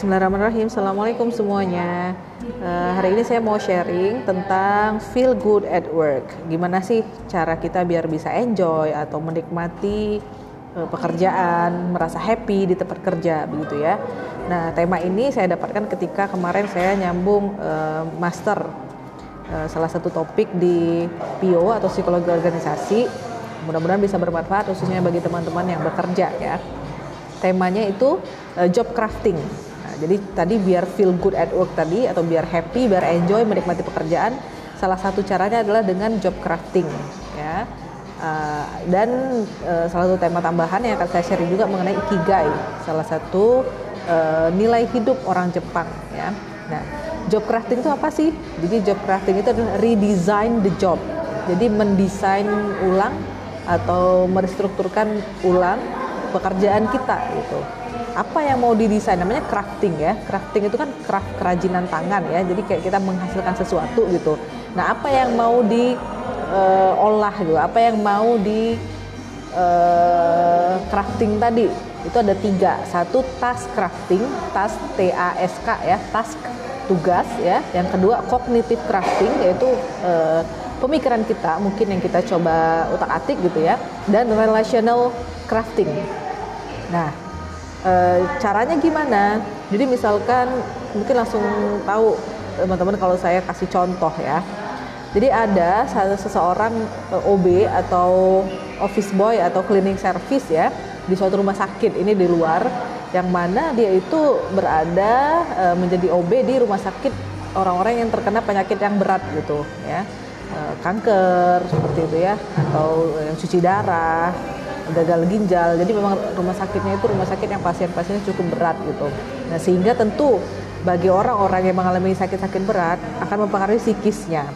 Bismillahirrahmanirrahim. 0.00 0.72
Assalamualaikum 0.72 1.28
semuanya. 1.28 2.16
Uh, 2.40 2.90
hari 2.96 3.12
ini 3.12 3.20
saya 3.20 3.36
mau 3.36 3.60
sharing 3.60 4.24
tentang 4.24 4.96
feel 5.12 5.36
good 5.36 5.68
at 5.68 5.84
work. 5.92 6.24
Gimana 6.48 6.80
sih 6.80 7.04
cara 7.28 7.60
kita 7.60 7.84
biar 7.84 8.08
bisa 8.08 8.32
enjoy 8.32 8.96
atau 8.96 9.20
menikmati 9.20 10.16
uh, 10.72 10.88
pekerjaan, 10.88 11.92
merasa 11.92 12.16
happy 12.16 12.72
di 12.72 12.80
tempat 12.80 12.96
kerja 13.04 13.44
begitu 13.44 13.84
ya. 13.84 14.00
Nah, 14.48 14.72
tema 14.72 15.04
ini 15.04 15.28
saya 15.36 15.52
dapatkan 15.52 15.92
ketika 15.92 16.32
kemarin 16.32 16.64
saya 16.72 16.96
nyambung 16.96 17.60
uh, 17.60 18.08
master 18.16 18.56
uh, 19.52 19.68
salah 19.68 19.92
satu 19.92 20.08
topik 20.08 20.48
di 20.56 21.04
PO 21.44 21.76
atau 21.76 21.92
psikologi 21.92 22.32
organisasi. 22.32 23.04
Mudah-mudahan 23.68 24.00
bisa 24.00 24.16
bermanfaat 24.16 24.72
khususnya 24.72 25.04
bagi 25.04 25.20
teman-teman 25.20 25.68
yang 25.68 25.84
bekerja 25.84 26.32
ya 26.40 26.56
temanya 27.44 27.84
itu 27.84 28.16
uh, 28.56 28.68
job 28.72 28.96
crafting. 28.96 29.36
Jadi 30.00 30.16
tadi 30.32 30.54
biar 30.56 30.88
feel 30.88 31.12
good 31.20 31.36
at 31.36 31.52
work 31.52 31.76
tadi 31.76 32.08
atau 32.08 32.24
biar 32.24 32.48
happy, 32.48 32.88
biar 32.88 33.04
enjoy 33.20 33.44
menikmati 33.44 33.84
pekerjaan, 33.84 34.32
salah 34.80 34.96
satu 34.96 35.20
caranya 35.20 35.60
adalah 35.60 35.84
dengan 35.84 36.16
job 36.16 36.32
crafting 36.40 36.88
ya. 37.36 37.68
Uh, 38.20 38.68
dan 38.92 39.08
uh, 39.64 39.88
salah 39.88 40.12
satu 40.12 40.20
tema 40.20 40.44
tambahan 40.44 40.84
yang 40.84 41.00
akan 41.00 41.08
saya 41.08 41.24
share 41.24 41.44
juga 41.48 41.64
mengenai 41.64 41.96
ikigai, 41.96 42.48
salah 42.84 43.04
satu 43.04 43.64
uh, 44.08 44.48
nilai 44.52 44.84
hidup 44.92 45.16
orang 45.24 45.48
Jepang 45.52 45.88
ya. 46.12 46.28
Nah, 46.68 46.82
job 47.32 47.48
crafting 47.48 47.80
itu 47.80 47.88
apa 47.88 48.08
sih? 48.12 48.28
Jadi 48.60 48.76
job 48.84 49.00
crafting 49.08 49.40
itu 49.40 49.48
adalah 49.52 49.80
redesign 49.80 50.60
the 50.60 50.72
job. 50.76 51.00
Jadi 51.48 51.72
mendesain 51.72 52.44
ulang 52.84 53.16
atau 53.64 54.28
merestrukturkan 54.28 55.20
ulang 55.40 55.80
pekerjaan 56.36 56.92
kita 56.92 57.16
gitu. 57.40 57.58
Apa 58.16 58.42
yang 58.42 58.58
mau 58.62 58.74
didesain 58.74 59.18
namanya 59.18 59.44
crafting 59.46 59.94
ya. 59.98 60.18
Crafting 60.26 60.66
itu 60.68 60.76
kan 60.78 60.90
craft 61.06 61.30
kerajinan 61.38 61.84
tangan 61.90 62.22
ya. 62.30 62.40
Jadi 62.46 62.62
kayak 62.66 62.82
kita 62.86 62.98
menghasilkan 62.98 63.54
sesuatu 63.58 64.06
gitu. 64.10 64.38
Nah, 64.78 64.94
apa 64.94 65.08
yang 65.10 65.34
mau 65.34 65.60
diolah 65.66 67.34
uh, 67.34 67.40
gitu, 67.42 67.54
apa 67.58 67.78
yang 67.78 67.98
mau 67.98 68.38
di 68.38 68.78
uh, 69.54 70.78
crafting 70.88 71.42
tadi 71.42 71.66
itu 72.06 72.16
ada 72.16 72.34
tiga. 72.38 72.78
Satu 72.86 73.26
task 73.42 73.66
crafting, 73.74 74.22
task 74.54 74.78
T 74.94 75.10
A 75.10 75.34
S 75.42 75.58
K 75.66 75.68
ya, 75.82 75.98
task 76.14 76.38
tugas 76.86 77.26
ya. 77.42 77.62
Yang 77.74 77.98
kedua 77.98 78.22
cognitive 78.30 78.82
crafting 78.86 79.32
yaitu 79.42 79.68
uh, 80.06 80.42
pemikiran 80.80 81.20
kita 81.28 81.60
mungkin 81.60 81.92
yang 81.92 82.00
kita 82.00 82.24
coba 82.24 82.88
utak 82.88 83.12
atik 83.12 83.36
gitu 83.44 83.60
ya 83.60 83.76
dan 84.08 84.24
relational 84.32 85.12
crafting 85.44 85.92
nah 86.88 87.12
e, 87.84 87.92
caranya 88.40 88.76
gimana? 88.78 89.38
Jadi 89.68 89.84
misalkan 89.86 90.48
mungkin 90.96 91.14
langsung 91.14 91.44
tahu 91.84 92.16
teman-teman 92.58 92.96
kalau 93.00 93.16
saya 93.16 93.40
kasih 93.44 93.68
contoh 93.70 94.12
ya. 94.20 94.42
Jadi 95.10 95.26
ada 95.26 95.90
seseorang 96.14 96.70
OB 97.26 97.66
atau 97.66 98.42
office 98.78 99.10
boy 99.10 99.42
atau 99.42 99.66
cleaning 99.66 99.98
service 99.98 100.46
ya 100.46 100.70
di 101.10 101.18
suatu 101.18 101.42
rumah 101.42 101.58
sakit 101.58 101.98
ini 101.98 102.14
di 102.14 102.30
luar 102.30 102.62
yang 103.10 103.26
mana 103.26 103.74
dia 103.74 103.90
itu 103.90 104.38
berada 104.54 105.42
e, 105.58 105.64
menjadi 105.74 106.14
OB 106.14 106.30
di 106.46 106.54
rumah 106.62 106.78
sakit 106.78 107.12
orang-orang 107.58 108.06
yang 108.06 108.08
terkena 108.14 108.38
penyakit 108.38 108.78
yang 108.78 108.94
berat 108.96 109.24
gitu 109.34 109.66
ya. 109.82 110.06
Eh, 110.50 110.74
kanker 110.82 111.62
seperti 111.70 112.10
itu 112.10 112.16
ya 112.26 112.34
atau 112.34 113.14
yang 113.22 113.38
cuci 113.38 113.62
darah 113.62 114.34
gagal 114.92 115.20
ginjal. 115.30 115.78
Jadi 115.78 115.90
memang 115.94 116.14
rumah 116.34 116.56
sakitnya 116.56 116.98
itu 116.98 117.06
rumah 117.08 117.26
sakit 117.28 117.48
yang 117.48 117.62
pasien-pasiennya 117.62 118.22
cukup 118.30 118.46
berat 118.56 118.76
gitu. 118.84 119.08
Nah 119.50 119.58
sehingga 119.58 119.92
tentu 119.94 120.38
bagi 120.80 121.12
orang-orang 121.12 121.70
yang 121.70 121.76
mengalami 121.76 122.16
sakit-sakit 122.16 122.62
berat 122.64 122.98
akan 123.20 123.46
mempengaruhi 123.46 123.80
psikisnya. 123.80 124.48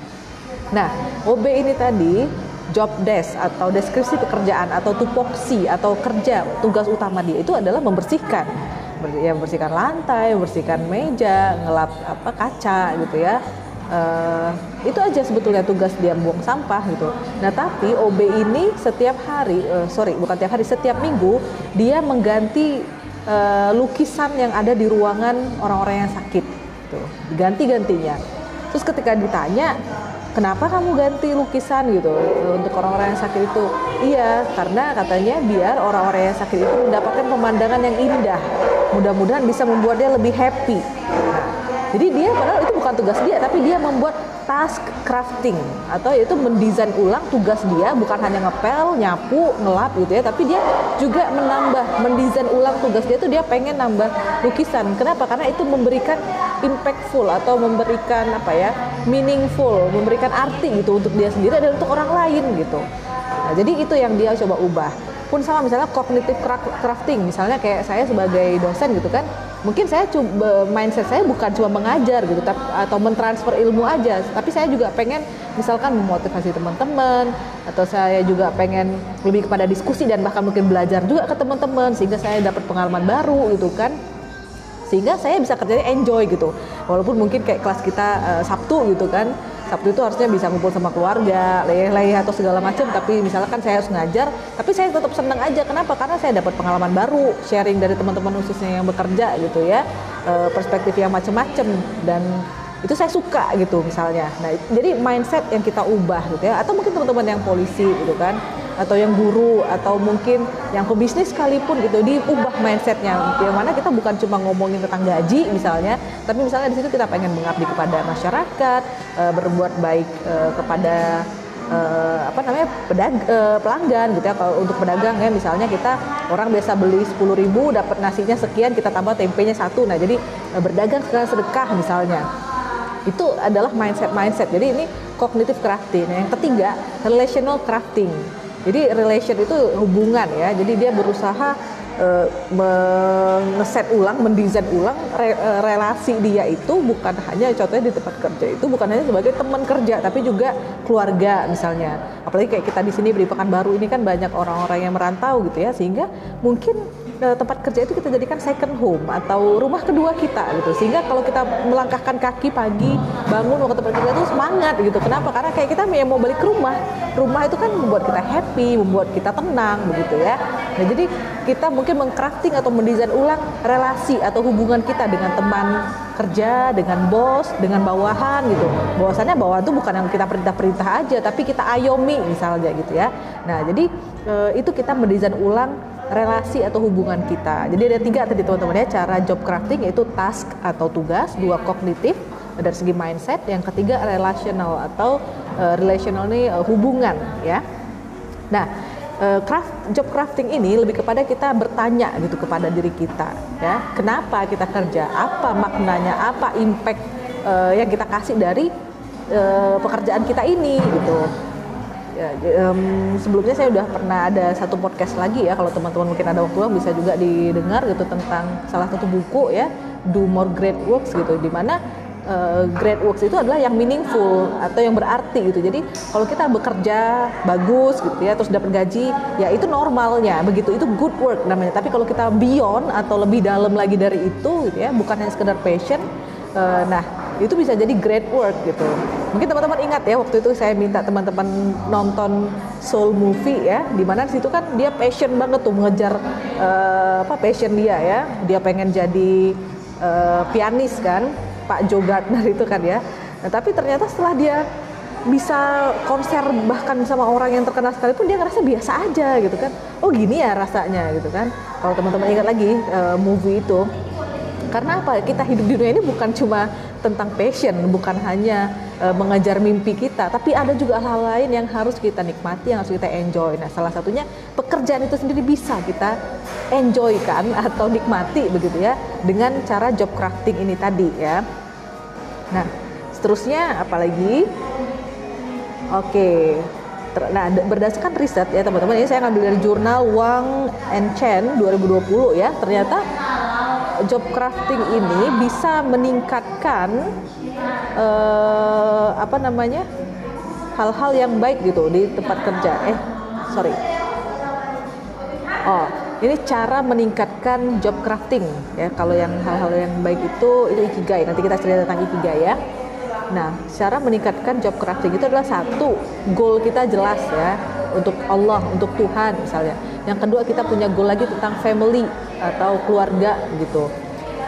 Nah 0.72 0.88
OB 1.28 1.44
ini 1.44 1.72
tadi 1.76 2.24
job 2.72 2.88
desk 3.04 3.36
atau 3.36 3.68
deskripsi 3.68 4.16
pekerjaan 4.16 4.72
atau 4.72 4.96
tupoksi 4.96 5.68
atau 5.68 5.94
kerja 6.00 6.42
tugas 6.64 6.88
utama 6.88 7.20
dia 7.20 7.44
itu 7.44 7.52
adalah 7.52 7.78
membersihkan. 7.78 8.46
Ya 9.20 9.36
membersihkan 9.36 9.68
lantai, 9.68 10.32
membersihkan 10.32 10.80
meja, 10.88 11.60
ngelap 11.60 11.92
apa 12.08 12.30
kaca 12.32 12.96
gitu 13.04 13.20
ya, 13.20 13.36
uh, 13.90 14.50
itu 14.84 14.98
aja 15.00 15.20
sebetulnya 15.24 15.64
tugas 15.64 15.92
dia 16.00 16.16
buang 16.16 16.40
sampah 16.44 16.82
gitu. 16.92 17.08
Nah 17.40 17.50
tapi 17.52 17.92
OB 17.92 18.20
ini 18.20 18.72
setiap 18.78 19.16
hari, 19.24 19.60
uh, 19.66 19.88
sorry 19.88 20.16
bukan 20.16 20.36
tiap 20.36 20.52
hari, 20.54 20.64
setiap 20.64 21.00
minggu 21.00 21.40
dia 21.76 22.00
mengganti 22.04 22.84
uh, 23.28 23.72
lukisan 23.76 24.36
yang 24.36 24.52
ada 24.52 24.72
di 24.72 24.86
ruangan 24.88 25.60
orang-orang 25.60 26.06
yang 26.08 26.12
sakit, 26.12 26.44
gitu. 26.88 27.00
ganti-gantinya. 27.36 28.16
Terus 28.74 28.84
ketika 28.84 29.14
ditanya 29.14 29.78
kenapa 30.34 30.66
kamu 30.66 30.98
ganti 30.98 31.30
lukisan 31.30 31.94
gitu 31.94 32.10
untuk 32.58 32.74
orang-orang 32.74 33.14
yang 33.14 33.20
sakit 33.22 33.40
itu? 33.46 33.64
Iya, 34.12 34.42
karena 34.58 34.90
katanya 34.92 35.36
biar 35.46 35.74
orang-orang 35.78 36.34
yang 36.34 36.38
sakit 36.38 36.58
itu 36.58 36.74
mendapatkan 36.90 37.24
pemandangan 37.24 37.80
yang 37.86 37.96
indah. 37.96 38.40
Mudah-mudahan 38.98 39.46
bisa 39.46 39.62
membuat 39.62 40.02
dia 40.02 40.10
lebih 40.10 40.34
happy. 40.34 40.78
Jadi 41.94 42.10
dia 42.10 42.34
padahal 42.34 42.58
itu 42.66 42.74
bukan 42.74 42.92
tugas 42.98 43.18
dia, 43.22 43.38
tapi 43.38 43.62
dia 43.62 43.78
membuat 43.78 44.18
task 44.50 44.82
crafting 45.06 45.54
atau 45.86 46.10
yaitu 46.10 46.34
mendesain 46.34 46.90
ulang 46.98 47.22
tugas 47.30 47.62
dia 47.70 47.94
bukan 47.94 48.18
hanya 48.18 48.50
ngepel, 48.50 48.98
nyapu, 48.98 49.54
ngelap 49.62 49.94
gitu 50.02 50.12
ya, 50.18 50.22
tapi 50.26 50.42
dia 50.50 50.58
juga 50.98 51.30
menambah 51.30 52.02
mendesain 52.02 52.50
ulang 52.50 52.74
tugas 52.82 53.06
dia 53.06 53.14
itu 53.14 53.30
dia 53.30 53.46
pengen 53.46 53.78
nambah 53.78 54.10
lukisan. 54.42 54.90
Kenapa? 54.98 55.22
Karena 55.30 55.46
itu 55.46 55.62
memberikan 55.62 56.18
impactful 56.66 57.30
atau 57.30 57.54
memberikan 57.62 58.26
apa 58.42 58.50
ya 58.50 58.70
meaningful, 59.06 59.86
memberikan 59.94 60.34
arti 60.34 60.74
gitu 60.74 60.98
untuk 60.98 61.14
dia 61.14 61.30
sendiri 61.30 61.62
dan 61.62 61.78
untuk 61.78 61.94
orang 61.94 62.10
lain 62.10 62.58
gitu. 62.58 62.82
Nah, 63.22 63.54
jadi 63.54 63.70
itu 63.70 63.94
yang 63.94 64.18
dia 64.18 64.34
coba 64.34 64.58
ubah. 64.58 65.13
Pun 65.34 65.42
sama 65.42 65.66
misalnya 65.66 65.90
cognitive 65.90 66.38
crafting, 66.78 67.26
misalnya 67.26 67.58
kayak 67.58 67.82
saya 67.82 68.06
sebagai 68.06 68.62
dosen 68.62 68.94
gitu 68.94 69.10
kan, 69.10 69.26
mungkin 69.66 69.90
saya 69.90 70.06
coba 70.06 70.62
mindset 70.70 71.10
saya 71.10 71.26
bukan 71.26 71.50
cuma 71.58 71.74
mengajar 71.74 72.22
gitu 72.22 72.38
tapi 72.38 72.62
atau 72.86 73.00
mentransfer 73.00 73.56
ilmu 73.64 73.80
aja 73.82 74.20
tapi 74.36 74.52
saya 74.52 74.68
juga 74.68 74.92
pengen 74.92 75.24
misalkan 75.56 75.96
memotivasi 75.96 76.52
teman-teman 76.52 77.32
atau 77.64 77.82
saya 77.88 78.20
juga 78.28 78.52
pengen 78.52 78.92
lebih 79.24 79.48
kepada 79.48 79.64
diskusi 79.64 80.04
dan 80.04 80.20
bahkan 80.20 80.44
mungkin 80.44 80.68
belajar 80.68 81.00
juga 81.08 81.24
ke 81.24 81.34
teman-teman 81.34 81.96
sehingga 81.96 82.20
saya 82.20 82.44
dapat 82.44 82.60
pengalaman 82.68 83.08
baru 83.08 83.56
gitu 83.56 83.72
kan 83.72 83.90
sehingga 84.84 85.16
saya 85.16 85.40
bisa 85.40 85.56
kerjanya 85.58 85.90
enjoy 85.90 86.28
gitu. 86.28 86.52
Walaupun 86.86 87.16
mungkin 87.16 87.42
kayak 87.42 87.64
kelas 87.64 87.80
kita 87.82 88.08
uh, 88.20 88.42
Sabtu 88.44 88.94
gitu 88.94 89.08
kan 89.10 89.32
Sabtu 89.68 89.96
itu 89.96 90.00
harusnya 90.04 90.28
bisa 90.28 90.46
ngumpul 90.52 90.70
sama 90.70 90.92
keluarga, 90.92 91.64
leyeh-leyeh 91.64 92.16
atau 92.20 92.32
segala 92.32 92.60
macam. 92.60 92.88
Tapi 92.90 93.24
misalkan 93.24 93.58
saya 93.64 93.80
harus 93.80 93.90
ngajar, 93.90 94.28
tapi 94.56 94.70
saya 94.76 94.92
tetap 94.92 95.12
senang 95.16 95.40
aja. 95.40 95.62
Kenapa? 95.64 95.92
Karena 95.96 96.16
saya 96.20 96.36
dapat 96.38 96.52
pengalaman 96.54 96.92
baru, 96.92 97.32
sharing 97.48 97.80
dari 97.80 97.94
teman-teman 97.96 98.38
khususnya 98.40 98.80
yang 98.80 98.86
bekerja 98.86 99.40
gitu 99.40 99.64
ya, 99.64 99.82
e, 100.24 100.32
perspektif 100.52 100.94
yang 100.96 101.12
macam-macam 101.12 101.66
dan 102.04 102.22
itu 102.84 102.92
saya 102.92 103.08
suka 103.08 103.56
gitu 103.56 103.80
misalnya. 103.80 104.28
Nah, 104.44 104.52
jadi 104.68 104.92
mindset 105.00 105.48
yang 105.48 105.64
kita 105.64 105.80
ubah 105.80 106.20
gitu 106.36 106.44
ya, 106.44 106.60
atau 106.60 106.76
mungkin 106.76 106.92
teman-teman 106.92 107.24
yang 107.24 107.40
polisi 107.40 107.88
gitu 107.88 108.12
kan 108.20 108.36
atau 108.74 108.98
yang 108.98 109.14
guru 109.14 109.62
atau 109.62 109.96
mungkin 110.02 110.42
yang 110.74 110.82
pebisnis 110.82 111.30
sekalipun 111.30 111.78
gitu 111.82 112.02
diubah 112.02 112.58
mindsetnya. 112.58 113.38
Yang 113.38 113.54
mana 113.54 113.70
kita 113.70 113.88
bukan 113.94 114.14
cuma 114.18 114.36
ngomongin 114.42 114.82
tentang 114.82 115.02
gaji 115.06 115.46
misalnya 115.50 115.94
tapi 116.24 116.40
misalnya 116.42 116.72
di 116.72 116.76
situ 116.80 116.88
kita 116.88 117.06
pengen 117.06 117.30
mengabdi 117.36 117.68
kepada 117.68 118.02
masyarakat 118.02 118.82
uh, 119.20 119.32
berbuat 119.36 119.72
baik 119.78 120.08
uh, 120.24 120.50
kepada 120.56 121.22
uh, 121.68 122.20
apa 122.32 122.40
namanya 122.42 122.66
pedag 122.88 123.12
uh, 123.28 123.58
pelanggan 123.60 124.08
gitu 124.18 124.26
ya. 124.26 124.34
Kalau 124.34 124.54
untuk 124.64 124.76
pedagang 124.80 125.16
ya 125.20 125.30
misalnya 125.30 125.66
kita 125.70 125.92
orang 126.32 126.48
biasa 126.50 126.72
beli 126.74 127.04
sepuluh 127.06 127.36
ribu 127.38 127.70
dapat 127.70 128.00
nasinya 128.00 128.34
sekian 128.34 128.74
kita 128.74 128.90
tambah 128.90 129.14
tempenya 129.14 129.54
satu. 129.54 129.86
Nah 129.86 130.00
jadi 130.00 130.18
uh, 130.56 130.60
berdagang 130.60 131.04
sedekah 131.06 131.68
misalnya. 131.76 132.24
Itu 133.04 133.36
adalah 133.36 133.68
mindset 133.76 134.16
mindset 134.16 134.48
jadi 134.48 134.72
ini 134.72 134.84
cognitive 135.20 135.60
crafting. 135.60 136.08
Yang 136.08 136.40
ketiga 136.40 136.72
relational 137.04 137.60
crafting 137.62 138.10
jadi 138.64 138.96
relation 138.96 139.36
itu 139.36 139.56
hubungan 139.76 140.28
ya. 140.40 140.56
Jadi 140.56 140.72
dia 140.80 140.90
berusaha 140.90 141.52
uh, 142.00 142.26
mengeset 142.48 143.92
ulang, 143.92 144.16
mendesain 144.24 144.64
ulang 144.72 144.96
re, 145.20 145.36
uh, 145.36 145.60
relasi 145.60 146.16
dia 146.24 146.48
itu 146.48 146.74
bukan 146.80 147.12
hanya 147.28 147.52
contohnya 147.52 147.92
di 147.92 147.94
tempat 147.94 148.14
kerja 148.24 148.46
itu 148.56 148.64
bukan 148.64 148.86
hanya 148.88 149.04
sebagai 149.04 149.32
teman 149.36 149.62
kerja 149.68 149.94
tapi 150.00 150.18
juga 150.24 150.56
keluarga 150.88 151.44
misalnya. 151.44 152.00
Apalagi 152.24 152.56
kayak 152.56 152.64
kita 152.72 152.80
di 152.80 152.92
sini 152.92 153.08
di 153.12 153.28
Pekanbaru 153.28 153.76
ini 153.76 153.86
kan 153.86 154.00
banyak 154.00 154.32
orang-orang 154.32 154.78
yang 154.80 154.92
merantau 154.96 155.44
gitu 155.44 155.58
ya 155.60 155.70
sehingga 155.76 156.08
mungkin 156.40 157.03
tempat 157.32 157.64
kerja 157.64 157.88
itu 157.88 157.96
kita 157.96 158.12
jadikan 158.12 158.36
second 158.36 158.76
home 158.76 159.08
atau 159.08 159.56
rumah 159.56 159.80
kedua 159.80 160.12
kita 160.12 160.44
gitu 160.60 160.76
sehingga 160.76 161.00
kalau 161.08 161.24
kita 161.24 161.40
melangkahkan 161.64 162.20
kaki 162.20 162.52
pagi 162.52 163.00
bangun 163.32 163.64
ke 163.64 163.74
tempat 163.80 163.92
kerja 163.96 164.10
itu 164.12 164.24
semangat 164.28 164.74
gitu 164.84 164.98
kenapa 165.00 165.28
karena 165.32 165.50
kayak 165.56 165.68
kita 165.72 165.82
mau 166.04 166.20
balik 166.20 166.36
ke 166.36 166.46
rumah 166.46 166.76
rumah 167.16 167.42
itu 167.48 167.56
kan 167.56 167.70
membuat 167.72 168.02
kita 168.04 168.20
happy 168.20 168.68
membuat 168.76 169.08
kita 169.16 169.30
tenang 169.32 169.78
begitu 169.88 170.20
ya 170.20 170.36
Nah, 170.74 170.84
jadi 170.90 171.04
kita 171.46 171.70
mungkin 171.70 171.94
mengcrafting 172.02 172.58
atau 172.58 172.70
mendesain 172.74 173.12
ulang 173.14 173.38
relasi 173.62 174.18
atau 174.18 174.42
hubungan 174.42 174.82
kita 174.82 175.06
dengan 175.06 175.30
teman 175.38 175.86
kerja, 176.18 176.74
dengan 176.74 177.06
bos, 177.06 177.46
dengan 177.62 177.86
bawahan 177.86 178.42
gitu. 178.50 178.66
Bahwasannya 178.98 179.38
bawahan 179.38 179.62
itu 179.62 179.72
bukan 179.74 179.94
yang 179.94 180.08
kita 180.10 180.26
perintah-perintah 180.26 180.88
aja, 181.06 181.18
tapi 181.22 181.46
kita 181.46 181.62
ayomi 181.78 182.18
misalnya 182.26 182.74
gitu 182.74 182.92
ya. 182.98 183.06
Nah, 183.46 183.62
jadi 183.70 183.84
e, 184.26 184.34
itu 184.58 184.70
kita 184.74 184.98
mendesain 184.98 185.34
ulang 185.38 185.78
relasi 186.14 186.62
atau 186.62 186.78
hubungan 186.78 187.26
kita. 187.26 187.66
Jadi 187.74 187.82
ada 187.90 187.98
tiga 187.98 188.20
tadi 188.24 188.46
teman-teman 188.46 188.80
ya. 188.80 188.86
Cara 188.86 189.18
job 189.20 189.42
crafting 189.42 189.82
yaitu 189.84 190.06
task 190.14 190.46
atau 190.62 190.86
tugas, 190.86 191.34
dua 191.34 191.58
kognitif 191.60 192.14
dari 192.54 192.76
segi 192.76 192.94
mindset, 192.94 193.42
yang 193.50 193.66
ketiga 193.66 193.98
relational 194.06 194.78
atau 194.78 195.18
uh, 195.58 195.74
relational 195.74 196.30
ini 196.30 196.46
uh, 196.46 196.62
hubungan 196.62 197.18
ya. 197.42 197.58
Nah, 198.54 198.64
uh, 199.18 199.40
craft 199.42 199.90
job 199.90 200.06
crafting 200.14 200.54
ini 200.54 200.78
lebih 200.78 201.02
kepada 201.02 201.26
kita 201.26 201.50
bertanya 201.50 202.14
gitu 202.22 202.38
kepada 202.38 202.70
diri 202.70 202.94
kita 202.94 203.34
ya. 203.58 203.82
Kenapa 203.98 204.46
kita 204.46 204.70
kerja? 204.70 205.10
Apa 205.10 205.50
maknanya? 205.50 206.30
Apa 206.30 206.54
impact 206.54 207.02
uh, 207.42 207.74
yang 207.74 207.90
kita 207.90 208.06
kasih 208.06 208.38
dari 208.38 208.70
uh, 209.34 209.76
pekerjaan 209.82 210.22
kita 210.22 210.46
ini 210.46 210.78
gitu 210.78 211.26
ya, 212.14 212.28
um, 212.70 213.14
sebelumnya 213.18 213.54
saya 213.54 213.68
udah 213.70 213.86
pernah 213.90 214.18
ada 214.30 214.54
satu 214.54 214.78
podcast 214.78 215.14
lagi 215.18 215.44
ya 215.46 215.58
kalau 215.58 215.70
teman-teman 215.70 216.14
mungkin 216.14 216.26
ada 216.30 216.40
waktu 216.46 216.78
bisa 216.78 216.90
juga 216.94 217.18
didengar 217.18 217.82
gitu 217.90 218.04
tentang 218.06 218.44
salah 218.70 218.88
satu 218.88 219.04
buku 219.04 219.50
ya 219.52 219.68
do 220.14 220.24
more 220.24 220.48
great 220.52 220.76
works 220.86 221.10
gitu 221.12 221.36
di 221.40 221.50
mana 221.50 221.80
uh, 222.28 222.64
great 222.76 223.00
works 223.00 223.24
itu 223.24 223.34
adalah 223.36 223.56
yang 223.60 223.72
meaningful 223.76 224.48
atau 224.60 224.80
yang 224.80 224.94
berarti 224.96 225.48
gitu. 225.48 225.60
Jadi 225.64 225.80
kalau 226.12 226.26
kita 226.28 226.44
bekerja 226.48 226.98
bagus 227.44 228.00
gitu 228.00 228.20
ya 228.20 228.32
terus 228.36 228.50
dapat 228.52 228.70
gaji 228.72 229.12
ya 229.40 229.48
itu 229.52 229.64
normalnya 229.68 230.40
begitu 230.44 230.76
itu 230.76 230.86
good 230.96 231.14
work 231.20 231.42
namanya. 231.48 231.76
Tapi 231.76 231.88
kalau 231.88 232.04
kita 232.04 232.28
beyond 232.32 232.92
atau 232.92 233.20
lebih 233.20 233.44
dalam 233.44 233.72
lagi 233.72 233.96
dari 233.96 234.28
itu 234.28 234.68
gitu 234.70 234.78
ya 234.78 234.92
bukan 234.92 235.14
hanya 235.18 235.32
sekedar 235.32 235.56
passion 235.60 236.00
uh, 236.56 236.84
nah 236.88 237.23
itu 237.42 237.54
bisa 237.58 237.74
jadi 237.74 237.90
great 237.98 238.30
work 238.30 238.54
gitu. 238.62 238.86
Mungkin 239.34 239.50
teman-teman 239.50 239.78
ingat 239.82 240.02
ya 240.06 240.14
waktu 240.18 240.38
itu 240.38 240.54
saya 240.54 240.70
minta 240.78 241.02
teman-teman 241.02 241.74
nonton 241.90 242.46
soul 242.78 243.10
movie 243.10 243.66
ya, 243.66 243.82
di 243.94 244.06
mana 244.06 244.30
situ 244.30 244.46
kan 244.46 244.62
dia 244.78 244.94
passion 244.94 245.34
banget 245.34 245.66
tuh 245.66 245.74
mengejar 245.74 246.14
uh, 246.62 247.26
apa 247.26 247.34
passion 247.38 247.74
dia 247.74 247.98
ya, 247.98 248.20
dia 248.46 248.62
pengen 248.62 248.94
jadi 248.94 249.54
uh, 249.98 250.46
pianis 250.54 251.02
kan, 251.02 251.34
Pak 251.66 251.90
Joe 251.90 252.04
Gardner 252.06 252.46
itu 252.46 252.62
kan 252.62 252.78
ya. 252.86 253.02
Nah, 253.42 253.50
tapi 253.50 253.74
ternyata 253.74 254.06
setelah 254.06 254.34
dia 254.38 254.56
bisa 255.24 255.90
konser 256.04 256.44
bahkan 256.68 257.00
sama 257.08 257.24
orang 257.24 257.56
yang 257.56 257.64
terkenal 257.64 257.96
sekalipun 257.96 258.28
dia 258.28 258.36
ngerasa 258.36 258.60
biasa 258.60 258.90
aja 259.08 259.28
gitu 259.40 259.56
kan. 259.56 259.72
Oh 260.04 260.12
gini 260.12 260.38
ya 260.38 260.52
rasanya 260.52 261.10
gitu 261.16 261.32
kan. 261.32 261.48
Kalau 261.80 261.96
teman-teman 261.96 262.28
ingat 262.28 262.46
lagi 262.46 262.76
uh, 262.92 263.16
movie 263.18 263.58
itu 263.58 263.88
karena 264.68 265.00
apa? 265.00 265.24
Kita 265.24 265.42
hidup 265.42 265.64
di 265.64 265.74
dunia 265.80 265.96
ini 265.96 266.02
bukan 266.04 266.28
cuma 266.36 266.68
tentang 267.04 267.28
passion, 267.36 267.76
bukan 267.92 268.16
hanya 268.24 268.72
e, 268.96 269.12
mengejar 269.12 269.60
mimpi 269.60 269.92
kita, 269.92 270.32
tapi 270.32 270.56
ada 270.56 270.72
juga 270.72 270.96
hal-hal 270.96 271.20
lain 271.20 271.50
yang 271.52 271.66
harus 271.68 272.00
kita 272.00 272.24
nikmati, 272.24 272.72
yang 272.72 272.80
harus 272.80 272.96
kita 272.96 273.04
enjoy. 273.04 273.60
Nah, 273.60 273.68
salah 273.68 273.92
satunya 273.92 274.24
pekerjaan 274.56 275.04
itu 275.04 275.20
sendiri 275.20 275.44
bisa 275.44 275.76
kita 275.84 276.16
enjoy 276.72 277.20
kan 277.28 277.44
atau 277.68 277.92
nikmati 277.92 278.48
begitu 278.48 278.80
ya 278.80 278.96
dengan 279.20 279.60
cara 279.68 279.92
job 279.92 280.08
crafting 280.16 280.64
ini 280.64 280.72
tadi 280.80 281.12
ya. 281.20 281.44
Nah, 282.56 282.66
seterusnya 283.12 283.84
apalagi? 283.84 284.48
Oke. 285.92 286.56
Nah, 287.14 287.46
berdasarkan 287.46 288.10
riset 288.18 288.50
ya 288.50 288.66
teman-teman, 288.66 288.98
ini 288.98 289.06
saya 289.06 289.22
ngambil 289.22 289.42
dari 289.46 289.58
jurnal 289.62 290.02
Wang 290.10 290.66
and 290.90 291.14
Chen 291.14 291.62
2020 291.62 292.34
ya. 292.34 292.50
Ternyata 292.58 292.98
job 294.06 294.22
crafting 294.32 294.80
ini 294.92 295.22
bisa 295.44 295.80
meningkatkan 295.84 296.88
uh, 297.96 299.16
apa 299.18 299.36
namanya? 299.40 299.84
hal-hal 300.74 301.10
yang 301.14 301.32
baik 301.38 301.62
gitu 301.62 301.86
di 301.86 302.10
tempat 302.18 302.38
kerja. 302.42 302.72
Eh, 302.90 302.98
sorry. 303.54 303.70
Oh, 305.64 305.86
ini 306.20 306.34
cara 306.44 306.82
meningkatkan 306.82 307.78
job 307.78 307.94
crafting 308.02 308.44
ya. 308.74 308.90
Kalau 308.92 309.14
yang 309.14 309.32
hal-hal 309.46 309.70
yang 309.70 309.94
baik 310.02 310.20
itu 310.20 310.52
itu 310.74 310.80
ikigai. 310.92 311.24
Nanti 311.24 311.40
kita 311.46 311.56
cerita 311.62 311.86
tentang 311.86 312.02
ikigai 312.04 312.38
ya. 312.42 312.54
Nah, 313.32 313.56
cara 313.72 313.96
meningkatkan 314.02 314.60
job 314.60 314.76
crafting 314.76 315.16
itu 315.16 315.24
adalah 315.24 315.46
satu, 315.46 315.96
goal 316.36 316.60
kita 316.60 316.84
jelas 316.84 317.22
ya 317.32 317.56
untuk 317.96 318.12
Allah, 318.28 318.60
untuk 318.68 318.92
Tuhan 319.00 319.32
misalnya. 319.40 319.78
Yang 320.04 320.18
kedua 320.28 320.40
kita 320.44 320.62
punya 320.64 320.86
goal 320.92 321.08
lagi 321.08 321.24
tentang 321.24 321.56
family 321.64 322.04
atau 322.40 322.76
keluarga 322.84 323.40
gitu. 323.56 323.88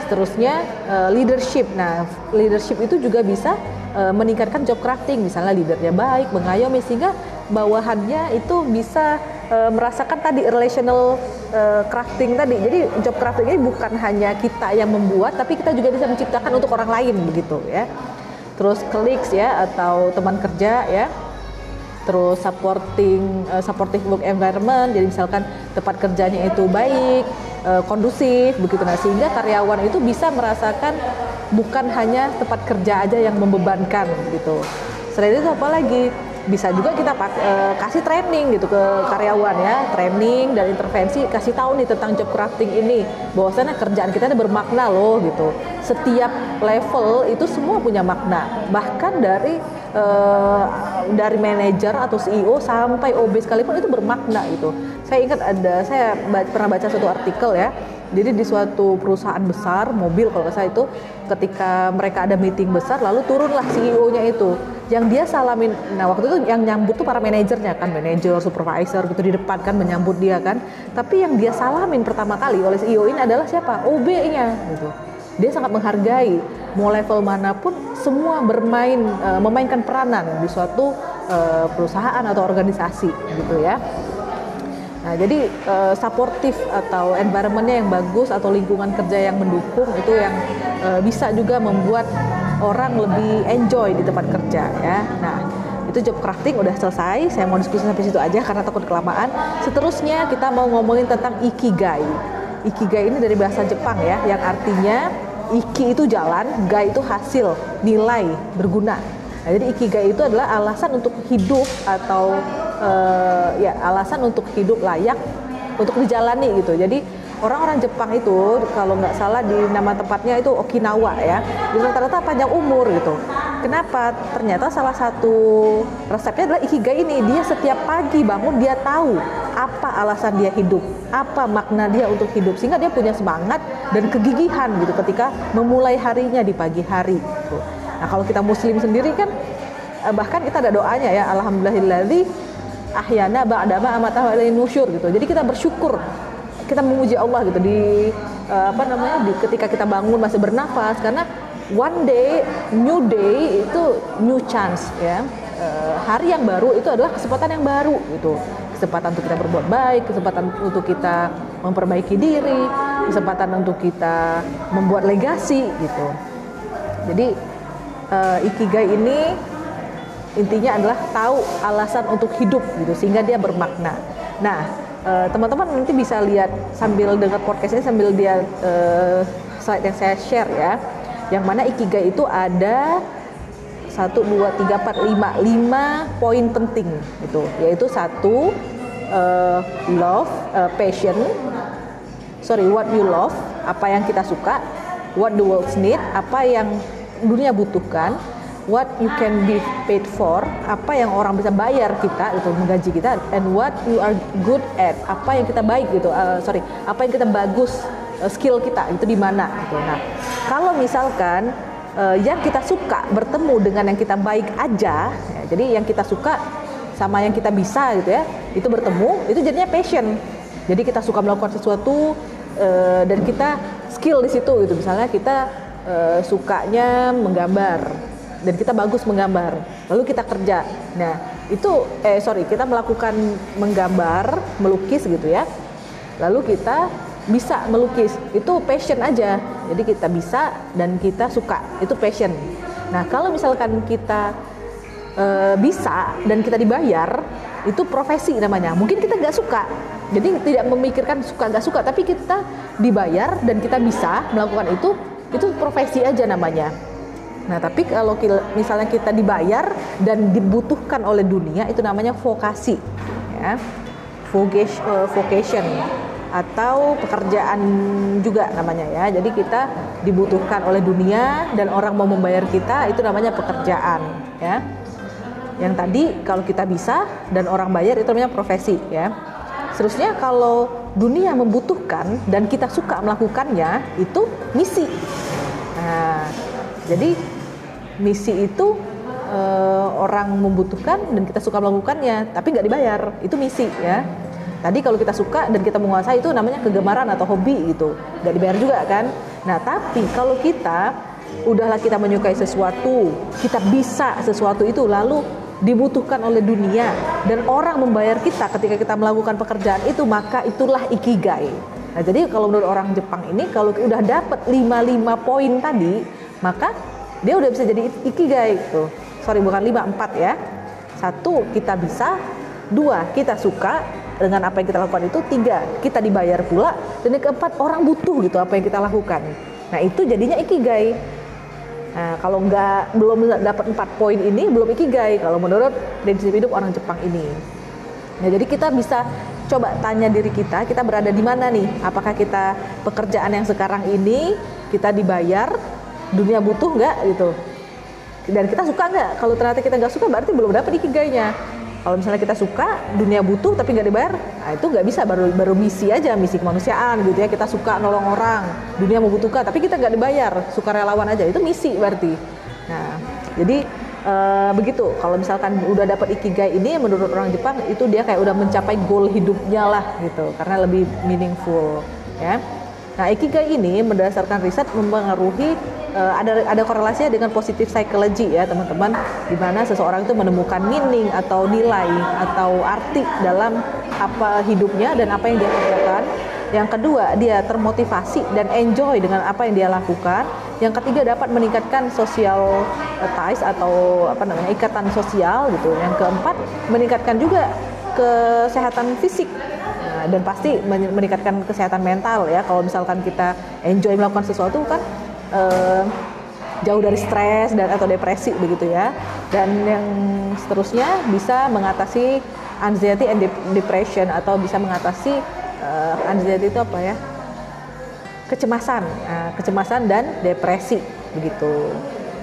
Seterusnya 0.04 0.62
uh, 0.86 1.08
leadership. 1.10 1.66
Nah, 1.74 2.06
leadership 2.30 2.78
itu 2.78 3.00
juga 3.00 3.24
bisa 3.24 3.56
uh, 3.96 4.12
meningkatkan 4.12 4.62
job 4.68 4.78
crafting. 4.84 5.24
Misalnya 5.24 5.56
leadernya 5.56 5.90
baik, 5.90 6.30
mengayomi 6.30 6.84
sehingga 6.84 7.16
bawahannya 7.50 8.36
itu 8.36 8.56
bisa 8.68 9.18
uh, 9.50 9.70
merasakan 9.72 10.18
tadi 10.22 10.46
relational 10.46 11.18
uh, 11.50 11.82
crafting 11.88 12.36
tadi. 12.36 12.54
Jadi 12.60 12.78
job 13.02 13.16
crafting 13.16 13.50
ini 13.50 13.58
bukan 13.58 13.96
hanya 13.98 14.36
kita 14.38 14.76
yang 14.76 14.92
membuat, 14.92 15.34
tapi 15.40 15.58
kita 15.58 15.72
juga 15.74 15.90
bisa 15.90 16.06
menciptakan 16.06 16.52
untuk 16.54 16.70
orang 16.76 16.90
lain 16.90 17.16
begitu 17.32 17.58
ya 17.66 17.88
terus 18.56 18.80
colleagues 18.88 19.30
ya 19.36 19.68
atau 19.68 20.10
teman 20.16 20.40
kerja 20.40 20.88
ya 20.88 21.06
terus 22.06 22.38
supporting 22.38 23.44
uh, 23.50 23.60
supportive 23.60 24.06
work 24.06 24.22
environment. 24.22 24.94
Jadi 24.94 25.06
misalkan 25.10 25.42
tempat 25.74 25.98
kerjanya 25.98 26.46
itu 26.46 26.64
baik 26.70 27.26
uh, 27.66 27.82
kondusif 27.84 28.56
begitu. 28.62 28.86
Nah 28.86 28.96
sehingga 28.96 29.28
karyawan 29.34 29.84
itu 29.84 29.98
bisa 29.98 30.30
merasakan 30.30 30.94
bukan 31.50 31.90
hanya 31.92 32.30
tempat 32.38 32.62
kerja 32.64 33.04
aja 33.04 33.18
yang 33.18 33.36
membebankan 33.36 34.06
gitu. 34.30 34.62
Selain 35.12 35.36
itu 35.36 35.50
apa 35.50 35.68
lagi 35.68 36.14
bisa 36.46 36.70
juga 36.70 36.94
kita 36.94 37.12
uh, 37.14 37.74
kasih 37.78 38.02
training 38.02 38.54
gitu 38.58 38.66
ke 38.70 38.82
karyawan 39.10 39.56
ya. 39.58 39.76
Training 39.94 40.54
dan 40.54 40.72
intervensi 40.72 41.26
kasih 41.26 41.52
tahu 41.52 41.78
nih 41.78 41.86
tentang 41.86 42.14
job 42.14 42.30
crafting 42.30 42.70
ini. 42.70 43.02
Bahwasanya 43.34 43.74
kerjaan 43.74 44.10
kita 44.14 44.30
ini 44.30 44.36
bermakna 44.38 44.88
loh 44.90 45.18
gitu. 45.22 45.50
Setiap 45.82 46.30
level 46.62 47.26
itu 47.30 47.44
semua 47.50 47.82
punya 47.82 48.00
makna. 48.06 48.66
Bahkan 48.70 49.12
dari 49.22 49.58
uh, 49.94 50.64
dari 51.12 51.38
manajer 51.38 51.94
atau 51.94 52.18
CEO 52.18 52.58
sampai 52.58 53.14
OB 53.14 53.34
sekalipun 53.42 53.78
itu 53.78 53.90
bermakna 53.90 54.46
gitu. 54.50 54.70
Saya 55.06 55.22
ingat 55.22 55.40
ada 55.42 55.86
saya 55.86 56.18
pernah 56.50 56.68
baca 56.70 56.86
satu 56.90 57.06
artikel 57.06 57.54
ya 57.54 57.70
jadi 58.14 58.30
di 58.30 58.44
suatu 58.46 58.94
perusahaan 59.02 59.42
besar 59.42 59.90
mobil 59.90 60.30
kalau 60.30 60.46
saya 60.54 60.70
itu 60.70 60.86
ketika 61.26 61.90
mereka 61.90 62.22
ada 62.22 62.38
meeting 62.38 62.70
besar 62.70 63.02
lalu 63.02 63.26
turunlah 63.26 63.66
CEO-nya 63.74 64.22
itu. 64.30 64.54
Yang 64.86 65.04
dia 65.10 65.24
salamin 65.26 65.74
nah 65.98 66.06
waktu 66.06 66.30
itu 66.30 66.38
yang 66.46 66.62
nyambut 66.62 66.94
tuh 66.94 67.02
para 67.02 67.18
manajernya 67.18 67.74
kan 67.74 67.90
manajer 67.90 68.38
supervisor 68.38 69.10
gitu 69.10 69.20
di 69.26 69.32
depan 69.34 69.58
kan 69.58 69.74
menyambut 69.74 70.22
dia 70.22 70.38
kan. 70.38 70.62
Tapi 70.94 71.26
yang 71.26 71.34
dia 71.34 71.50
salamin 71.50 72.06
pertama 72.06 72.38
kali 72.38 72.62
oleh 72.62 72.78
CEO 72.78 73.10
ini 73.10 73.18
adalah 73.18 73.42
siapa? 73.50 73.82
OB-nya 73.82 74.46
gitu. 74.70 74.88
Dia 75.42 75.50
sangat 75.50 75.74
menghargai 75.74 76.38
mau 76.78 76.92
level 76.92 77.24
mana 77.24 77.56
pun 77.56 77.72
semua 77.98 78.44
bermain 78.44 79.00
uh, 79.02 79.40
memainkan 79.42 79.82
peranan 79.82 80.44
di 80.44 80.48
suatu 80.48 80.92
uh, 81.26 81.66
perusahaan 81.72 82.22
atau 82.22 82.44
organisasi 82.44 83.10
gitu 83.10 83.54
ya 83.64 83.80
Nah, 85.06 85.14
jadi 85.14 85.46
uh, 85.70 85.94
supportive 85.94 86.58
atau 86.66 87.14
environmentnya 87.14 87.78
yang 87.78 87.86
bagus 87.86 88.34
atau 88.34 88.50
lingkungan 88.50 88.90
kerja 88.90 89.30
yang 89.30 89.38
mendukung 89.38 89.86
itu 89.94 90.18
yang 90.18 90.34
uh, 90.82 90.98
bisa 90.98 91.30
juga 91.30 91.62
membuat 91.62 92.10
orang 92.58 92.98
lebih 92.98 93.46
enjoy 93.46 93.94
di 93.94 94.02
tempat 94.02 94.26
kerja 94.26 94.66
ya. 94.82 94.98
Nah, 95.22 95.46
itu 95.86 96.10
job 96.10 96.18
crafting 96.18 96.58
udah 96.58 96.74
selesai. 96.74 97.30
Saya 97.30 97.46
mau 97.46 97.54
diskusi 97.54 97.86
sampai 97.86 98.02
situ 98.02 98.18
aja 98.18 98.42
karena 98.42 98.66
takut 98.66 98.82
kelamaan. 98.82 99.30
Seterusnya 99.62 100.26
kita 100.26 100.50
mau 100.50 100.66
ngomongin 100.66 101.06
tentang 101.06 101.38
ikigai. 101.38 102.02
Ikigai 102.66 103.06
ini 103.06 103.22
dari 103.22 103.38
bahasa 103.38 103.62
Jepang 103.62 104.02
ya, 104.02 104.18
yang 104.26 104.42
artinya 104.42 105.06
iki 105.54 105.94
itu 105.94 106.02
jalan, 106.10 106.66
gai 106.66 106.90
itu 106.90 106.98
hasil, 106.98 107.54
nilai, 107.86 108.26
berguna. 108.58 108.98
Nah, 109.46 109.50
jadi 109.54 109.70
ikigai 109.70 110.10
itu 110.10 110.18
adalah 110.26 110.50
alasan 110.50 110.98
untuk 110.98 111.14
hidup 111.30 111.62
atau 111.86 112.34
uh, 112.80 113.56
ya 113.60 113.72
alasan 113.82 114.24
untuk 114.24 114.46
hidup 114.54 114.80
layak 114.80 115.16
untuk 115.76 115.96
dijalani 116.00 116.56
gitu. 116.60 116.72
Jadi 116.76 117.04
orang-orang 117.44 117.76
Jepang 117.84 118.10
itu 118.16 118.64
kalau 118.72 118.96
nggak 118.96 119.12
salah 119.16 119.44
di 119.44 119.56
nama 119.68 119.92
tempatnya 119.92 120.40
itu 120.40 120.48
Okinawa 120.48 121.20
ya, 121.20 121.44
itu 121.72 121.84
rata-rata 121.84 122.24
panjang 122.24 122.48
umur 122.48 122.88
gitu. 122.88 123.12
Kenapa? 123.60 124.14
Ternyata 124.36 124.72
salah 124.72 124.94
satu 124.94 125.34
resepnya 126.08 126.54
adalah 126.54 126.62
ikigai 126.64 127.02
ini. 127.02 127.24
Dia 127.28 127.42
setiap 127.44 127.76
pagi 127.84 128.24
bangun 128.24 128.56
dia 128.62 128.78
tahu 128.80 129.18
apa 129.56 130.00
alasan 130.00 130.36
dia 130.36 130.52
hidup, 130.52 130.84
apa 131.08 131.48
makna 131.48 131.88
dia 131.88 132.06
untuk 132.08 132.28
hidup, 132.36 132.60
sehingga 132.60 132.76
dia 132.76 132.92
punya 132.92 133.16
semangat 133.16 133.58
dan 133.92 134.12
kegigihan 134.12 134.68
gitu 134.80 134.92
ketika 135.04 135.32
memulai 135.56 135.96
harinya 135.96 136.44
di 136.44 136.52
pagi 136.52 136.84
hari. 136.84 137.16
Gitu. 137.16 137.58
Nah 138.00 138.06
kalau 138.06 138.24
kita 138.28 138.44
Muslim 138.44 138.76
sendiri 138.76 139.16
kan 139.16 139.28
eh, 140.04 140.12
bahkan 140.12 140.44
kita 140.44 140.60
ada 140.60 140.70
doanya 140.70 141.08
ya, 141.08 141.24
Alhamdulillahilladzi 141.32 142.45
ahyana 142.96 143.44
ba'dama 143.44 144.00
amatahu 144.00 144.32
ilaihi 144.32 144.52
nusyur 144.52 144.88
gitu. 144.88 145.06
Jadi 145.12 145.24
kita 145.28 145.44
bersyukur 145.44 146.00
kita 146.66 146.82
memuji 146.82 147.14
Allah 147.14 147.46
gitu 147.46 147.62
di 147.62 148.10
uh, 148.50 148.74
apa 148.74 148.82
namanya 148.88 149.22
di 149.22 149.32
ketika 149.38 149.70
kita 149.70 149.84
bangun 149.86 150.18
masih 150.18 150.40
bernafas. 150.40 150.98
Karena 150.98 151.22
one 151.76 152.08
day 152.08 152.42
new 152.74 153.04
day 153.06 153.62
itu 153.62 153.82
new 154.24 154.40
chance 154.48 154.90
ya. 154.98 155.22
Uh, 155.56 155.96
hari 156.04 156.36
yang 156.36 156.44
baru 156.44 156.76
itu 156.76 156.88
adalah 156.90 157.12
kesempatan 157.14 157.60
yang 157.60 157.64
baru 157.64 157.96
gitu. 158.18 158.34
Kesempatan 158.76 159.16
untuk 159.16 159.24
kita 159.24 159.36
berbuat 159.40 159.66
baik 159.72 160.02
kesempatan 160.04 160.44
untuk 160.60 160.84
kita 160.84 161.32
memperbaiki 161.64 162.14
diri 162.20 162.60
kesempatan 163.08 163.64
untuk 163.64 163.80
kita 163.80 164.44
membuat 164.74 165.08
legasi 165.08 165.64
gitu. 165.80 166.06
Jadi 167.08 167.32
uh, 168.10 168.38
ikigai 168.42 168.90
ini 168.90 169.18
intinya 170.36 170.76
adalah 170.76 170.98
tahu 171.10 171.36
alasan 171.64 172.04
untuk 172.12 172.30
hidup 172.36 172.62
gitu 172.78 172.92
sehingga 172.92 173.24
dia 173.24 173.40
bermakna. 173.40 173.96
Nah 174.44 174.86
Eh, 175.06 175.26
teman-teman 175.30 175.70
nanti 175.70 175.94
bisa 175.94 176.18
lihat 176.18 176.50
sambil 176.74 177.14
dengar 177.14 177.38
podcast 177.46 177.78
ini 177.78 177.82
sambil 177.86 178.10
dia 178.10 178.42
uh, 178.58 179.22
slide 179.62 179.86
yang 179.86 179.94
saya 179.94 180.18
share 180.18 180.50
ya 180.50 180.82
yang 181.30 181.46
mana 181.46 181.62
ikigai 181.62 182.10
itu 182.10 182.26
ada 182.26 182.98
satu 183.86 184.26
dua 184.26 184.50
tiga 184.58 184.82
empat 184.82 184.98
lima 185.06 185.30
lima 185.38 185.84
poin 186.18 186.50
penting 186.50 186.90
itu 187.22 187.38
yaitu 187.62 187.86
satu 187.86 188.50
uh, 189.14 189.62
love 189.94 190.26
uh, 190.50 190.66
passion 190.74 191.14
sorry 192.42 192.66
what 192.66 192.90
you 192.90 193.06
love 193.06 193.30
apa 193.62 193.86
yang 193.86 194.02
kita 194.10 194.26
suka 194.26 194.58
what 195.14 195.30
the 195.38 195.44
world 195.46 195.70
need 195.78 196.02
apa 196.18 196.42
yang 196.42 196.66
dunia 197.22 197.54
butuhkan 197.54 198.18
what 198.66 198.86
you 198.98 199.10
can 199.18 199.46
be 199.46 199.62
paid 199.86 200.02
for, 200.06 200.42
apa 200.66 200.92
yang 200.94 201.10
orang 201.14 201.38
bisa 201.38 201.54
bayar 201.54 201.94
kita 202.02 202.34
itu 202.34 202.48
menggaji 202.50 202.90
kita, 202.90 203.18
and 203.30 203.46
what 203.54 203.72
you 203.86 204.02
are 204.02 204.14
good 204.42 204.62
at, 204.78 204.98
apa 205.06 205.38
yang 205.38 205.46
kita 205.46 205.62
baik 205.62 205.86
gitu, 205.94 206.10
uh, 206.10 206.42
sorry, 206.42 206.58
apa 206.86 207.06
yang 207.06 207.12
kita 207.14 207.26
bagus 207.30 207.78
uh, 208.18 208.30
skill 208.30 208.58
kita 208.58 208.90
itu 208.90 209.06
di 209.06 209.14
mana 209.14 209.46
gitu. 209.66 209.78
Nah, 209.78 209.98
kalau 210.50 210.74
misalkan 210.74 211.54
uh, 211.94 212.18
yang 212.18 212.42
kita 212.42 212.58
suka 212.66 213.06
bertemu 213.14 213.54
dengan 213.62 213.84
yang 213.94 213.98
kita 213.98 214.18
baik 214.18 214.50
aja, 214.58 215.14
ya, 215.14 215.42
jadi 215.46 215.78
yang 215.78 215.84
kita 215.86 216.02
suka 216.02 216.34
sama 216.98 217.22
yang 217.22 217.30
kita 217.30 217.54
bisa 217.54 217.94
gitu 218.02 218.10
ya, 218.10 218.26
itu 218.56 218.66
bertemu, 218.66 219.30
itu 219.30 219.40
jadinya 219.46 219.68
passion. 219.70 220.18
Jadi 220.66 220.82
kita 220.82 220.98
suka 220.98 221.22
melakukan 221.22 221.54
sesuatu 221.54 222.18
uh, 222.58 223.02
dan 223.06 223.22
kita 223.22 223.54
skill 223.94 224.18
di 224.18 224.30
situ 224.32 224.66
gitu. 224.66 224.74
Misalnya 224.74 225.06
kita 225.06 225.46
uh, 225.86 226.18
sukanya 226.26 227.14
menggambar 227.14 228.05
dan 228.42 228.54
kita 228.56 228.72
bagus 228.76 229.06
menggambar. 229.08 229.62
Lalu 229.88 230.02
kita 230.04 230.22
kerja. 230.26 230.66
Nah 230.98 231.14
itu 231.48 231.86
eh 232.02 232.18
sorry 232.18 232.44
kita 232.44 232.66
melakukan 232.66 233.14
menggambar 233.56 234.58
melukis 234.60 235.06
gitu 235.06 235.28
ya. 235.30 235.46
Lalu 236.20 236.56
kita 236.56 236.90
bisa 237.28 237.64
melukis. 237.70 238.12
Itu 238.36 238.60
passion 238.64 239.00
aja. 239.00 239.40
Jadi 239.72 239.82
kita 239.82 240.06
bisa 240.10 240.52
dan 240.74 241.00
kita 241.00 241.30
suka. 241.32 241.62
Itu 241.80 241.96
passion. 241.96 242.32
Nah 242.92 243.06
kalau 243.08 243.32
misalkan 243.32 243.82
kita 243.84 244.34
e, 245.14 245.26
bisa 245.58 246.16
dan 246.24 246.40
kita 246.42 246.56
dibayar 246.58 247.22
itu 247.66 247.82
profesi 247.88 248.36
namanya. 248.36 248.74
Mungkin 248.74 249.00
kita 249.00 249.18
nggak 249.18 249.34
suka. 249.34 249.62
Jadi 250.14 250.38
tidak 250.46 250.64
memikirkan 250.70 251.18
suka 251.24 251.50
nggak 251.50 251.64
suka. 251.64 251.80
Tapi 251.82 252.06
kita 252.06 252.46
dibayar 252.78 253.42
dan 253.42 253.58
kita 253.58 253.82
bisa 253.82 254.22
melakukan 254.30 254.70
itu 254.70 254.90
itu 255.34 255.46
profesi 255.58 256.06
aja 256.06 256.22
namanya 256.22 256.70
Nah, 257.46 257.62
tapi 257.62 257.86
kalau 257.86 258.18
misalnya 258.58 258.90
kita 258.90 259.14
dibayar 259.14 259.70
dan 260.02 260.34
dibutuhkan 260.34 261.06
oleh 261.06 261.22
dunia 261.22 261.70
itu 261.70 261.78
namanya 261.78 262.10
vokasi, 262.10 262.74
ya, 263.38 263.54
eh, 263.54 265.06
vocation 265.14 265.64
atau 266.26 266.98
pekerjaan 266.98 267.60
juga 268.20 268.50
namanya 268.50 268.84
ya. 268.90 269.04
Jadi 269.14 269.30
kita 269.30 269.70
dibutuhkan 270.02 270.66
oleh 270.66 270.82
dunia 270.82 271.54
dan 271.54 271.70
orang 271.70 271.94
mau 271.94 272.10
membayar 272.10 272.42
kita 272.50 272.90
itu 272.90 272.98
namanya 273.00 273.30
pekerjaan, 273.30 274.02
ya. 274.42 274.58
Yang 275.62 275.74
tadi 275.78 276.02
kalau 276.26 276.42
kita 276.42 276.66
bisa 276.66 277.06
dan 277.30 277.46
orang 277.46 277.70
bayar 277.70 277.94
itu 277.96 278.10
namanya 278.10 278.34
profesi, 278.34 278.74
ya. 278.90 279.14
Seterusnya 279.70 280.18
kalau 280.18 280.66
dunia 280.98 281.30
membutuhkan 281.36 282.26
dan 282.26 282.50
kita 282.50 282.66
suka 282.72 282.98
melakukannya 283.04 284.00
itu 284.02 284.26
misi. 284.56 284.88
Nah, 285.76 286.26
jadi 286.88 287.35
misi 287.98 288.46
itu 288.46 288.76
uh, 289.30 289.88
orang 289.96 290.36
membutuhkan 290.38 291.00
dan 291.12 291.22
kita 291.24 291.40
suka 291.42 291.58
melakukannya, 291.58 292.32
tapi 292.32 292.54
nggak 292.54 292.66
dibayar. 292.66 293.00
Itu 293.22 293.34
misi 293.40 293.66
ya. 293.80 294.04
Tadi 294.56 294.82
kalau 294.82 294.98
kita 294.98 295.12
suka 295.12 295.46
dan 295.52 295.60
kita 295.62 295.76
menguasai 295.78 296.18
itu 296.18 296.32
namanya 296.32 296.58
kegemaran 296.64 297.06
atau 297.12 297.28
hobi 297.28 297.70
gitu, 297.70 297.94
nggak 298.24 298.34
dibayar 298.34 298.56
juga 298.56 298.78
kan. 298.88 299.04
Nah 299.44 299.58
tapi 299.62 300.02
kalau 300.16 300.34
kita 300.40 300.96
udahlah 301.46 301.78
kita 301.78 302.00
menyukai 302.00 302.34
sesuatu, 302.34 303.12
kita 303.38 303.62
bisa 303.70 304.18
sesuatu 304.24 304.66
itu 304.66 304.88
lalu 304.88 305.22
dibutuhkan 305.64 306.20
oleh 306.20 306.44
dunia 306.44 306.92
dan 307.24 307.46
orang 307.48 307.80
membayar 307.80 308.20
kita 308.20 308.50
ketika 308.58 308.76
kita 308.76 308.94
melakukan 308.98 309.40
pekerjaan 309.40 309.80
itu 309.88 310.04
maka 310.04 310.44
itulah 310.44 310.84
ikigai. 310.92 311.48
Nah, 311.96 312.04
jadi 312.04 312.28
kalau 312.28 312.52
menurut 312.52 312.68
orang 312.68 312.92
Jepang 312.92 313.24
ini 313.32 313.48
kalau 313.48 313.72
udah 313.72 314.04
dapat 314.04 314.44
55 314.44 315.16
poin 315.24 315.52
tadi, 315.64 316.04
maka 316.44 316.76
dia 317.24 317.34
udah 317.36 317.48
bisa 317.48 317.64
jadi 317.64 317.88
ikigai 318.04 318.58
tuh 318.72 318.88
sorry 319.26 319.42
bukan 319.42 319.58
lima 319.58 319.82
empat 319.82 320.10
ya. 320.14 320.38
Satu 321.02 321.42
kita 321.50 321.74
bisa. 321.74 322.14
Dua 322.66 323.06
kita 323.14 323.38
suka 323.38 323.78
dengan 324.18 324.42
apa 324.50 324.58
yang 324.58 324.66
kita 324.66 324.78
lakukan 324.82 325.06
itu. 325.06 325.18
Tiga 325.26 325.62
kita 325.82 325.98
dibayar 325.98 326.42
pula. 326.46 326.74
Dan 327.02 327.18
yang 327.18 327.30
keempat 327.30 327.58
orang 327.58 327.82
butuh 327.82 328.22
gitu 328.22 328.38
apa 328.38 328.54
yang 328.58 328.64
kita 328.66 328.78
lakukan. 328.78 329.22
Nah 329.70 329.80
itu 329.82 330.02
jadinya 330.06 330.38
ikigai. 330.38 330.94
Nah 331.94 332.18
kalau 332.22 332.42
nggak 332.42 332.98
belum 332.98 333.18
dapat 333.42 333.70
empat 333.70 333.88
poin 333.98 334.18
ini 334.18 334.50
belum 334.50 334.74
ikigai. 334.74 335.22
Kalau 335.22 335.38
menurut 335.38 335.74
prinsip 336.02 336.34
hidup 336.34 336.54
orang 336.54 336.74
Jepang 336.74 336.98
ini. 337.06 337.22
Nah 338.22 338.28
jadi 338.34 338.44
kita 338.46 338.70
bisa 338.74 339.06
coba 339.46 339.78
tanya 339.78 340.10
diri 340.10 340.34
kita 340.34 340.66
kita 340.66 340.82
berada 340.82 341.14
di 341.14 341.22
mana 341.22 341.46
nih? 341.54 341.86
Apakah 341.86 342.18
kita 342.18 342.58
pekerjaan 342.82 343.30
yang 343.30 343.46
sekarang 343.46 343.86
ini 343.86 344.34
kita 344.74 344.90
dibayar 344.90 345.54
dunia 346.14 346.38
butuh 346.38 346.70
nggak 346.76 346.96
gitu. 347.14 347.28
Dan 348.26 348.50
kita 348.50 348.62
suka 348.66 348.84
nggak? 348.90 349.10
Kalau 349.22 349.34
ternyata 349.38 349.60
kita 349.62 349.74
nggak 349.78 349.92
suka 349.94 350.06
berarti 350.10 350.30
belum 350.34 350.50
dapat 350.50 350.82
ikigainya 350.82 351.30
kalau 351.86 352.02
misalnya 352.02 352.18
kita 352.18 352.34
suka 352.34 352.82
dunia 352.98 353.22
butuh 353.22 353.54
tapi 353.54 353.70
nggak 353.70 353.86
dibayar 353.86 354.10
nah 354.18 354.50
itu 354.58 354.66
nggak 354.66 354.82
bisa. 354.90 355.06
Baru 355.06 355.30
baru 355.30 355.54
misi 355.54 355.86
aja 355.86 356.18
misi 356.18 356.34
kemanusiaan 356.34 357.06
gitu 357.06 357.14
ya. 357.22 357.30
Kita 357.30 357.46
suka 357.46 357.78
nolong 357.78 358.10
orang 358.10 358.42
dunia 358.82 358.98
membutuhkan 358.98 359.46
tapi 359.46 359.62
kita 359.62 359.78
nggak 359.78 359.94
dibayar. 359.94 360.32
Suka 360.50 360.74
relawan 360.74 361.06
aja 361.06 361.22
itu 361.22 361.38
misi 361.38 361.78
berarti. 361.78 362.10
Nah 362.66 362.98
jadi 363.38 363.62
e, 364.02 364.14
begitu. 364.58 364.98
Kalau 364.98 365.14
misalkan 365.14 365.62
udah 365.62 365.86
dapat 365.86 366.18
ikigai 366.18 366.58
ini 366.58 366.74
menurut 366.74 367.06
orang 367.06 367.30
Jepang 367.30 367.62
itu 367.70 367.86
dia 367.86 368.02
kayak 368.02 368.18
udah 368.18 368.34
mencapai 368.34 368.74
goal 368.90 369.06
hidupnya 369.06 369.70
lah 369.70 369.84
gitu. 370.02 370.34
Karena 370.42 370.66
lebih 370.66 370.90
meaningful 371.06 371.86
ya 372.18 372.42
Nah, 372.96 373.12
ikigai 373.12 373.52
ini 373.52 373.84
berdasarkan 373.84 374.40
riset 374.40 374.64
mempengaruhi 374.72 375.52
uh, 375.92 376.16
ada 376.16 376.48
ada 376.48 376.62
korelasinya 376.64 377.12
dengan 377.12 377.28
positif 377.28 377.68
psychology 377.68 378.32
ya, 378.32 378.48
teman-teman, 378.48 378.96
di 379.28 379.36
mana 379.36 379.68
seseorang 379.68 380.08
itu 380.08 380.16
menemukan 380.16 380.64
meaning 380.64 381.12
atau 381.12 381.44
nilai 381.44 381.92
atau 382.24 382.64
arti 382.64 383.04
dalam 383.20 383.60
apa 384.00 384.40
hidupnya 384.48 384.96
dan 384.96 385.12
apa 385.12 385.28
yang 385.28 385.36
dia 385.36 385.50
kerjakan. 385.52 386.02
Yang 386.56 386.68
kedua, 386.78 387.04
dia 387.20 387.36
termotivasi 387.44 388.22
dan 388.32 388.48
enjoy 388.54 388.96
dengan 388.96 389.28
apa 389.28 389.44
yang 389.44 389.54
dia 389.60 389.68
lakukan. 389.68 390.24
Yang 390.64 390.80
ketiga, 390.80 391.12
dapat 391.12 391.28
meningkatkan 391.28 391.92
social 391.92 392.64
ties 393.12 393.44
atau 393.44 394.06
apa 394.08 394.24
namanya 394.24 394.56
ikatan 394.56 394.88
sosial 394.96 395.52
gitu. 395.52 395.68
Yang 395.76 396.00
keempat, 396.00 396.36
meningkatkan 396.72 397.20
juga 397.20 397.52
kesehatan 397.92 398.96
fisik 399.04 399.28
dan 400.08 400.22
pasti 400.22 400.58
meningkatkan 400.66 401.42
kesehatan 401.44 401.82
mental 401.82 402.30
ya. 402.30 402.42
Kalau 402.46 402.62
misalkan 402.62 403.02
kita 403.02 403.34
enjoy 403.66 403.94
melakukan 403.98 404.26
sesuatu 404.26 404.62
kan 404.64 404.80
eh, 405.34 405.82
jauh 406.64 406.80
dari 406.80 406.96
stres 406.96 407.52
dan 407.52 407.68
atau 407.68 407.84
depresi 407.84 408.32
begitu 408.36 408.70
ya. 408.70 408.94
Dan 409.28 409.66
yang 409.66 409.84
seterusnya 410.38 410.86
bisa 411.10 411.50
mengatasi 411.50 412.22
anxiety 412.62 413.04
and 413.10 413.20
depression 413.52 414.08
atau 414.08 414.40
bisa 414.40 414.56
mengatasi 414.56 415.20
uh, 415.60 415.96
anxiety 416.08 416.48
itu 416.48 416.60
apa 416.62 416.78
ya? 416.80 416.94
Kecemasan 418.26 418.82
nah, 418.82 419.30
kecemasan 419.36 419.90
dan 419.90 420.22
depresi 420.24 420.80
begitu. 421.12 421.74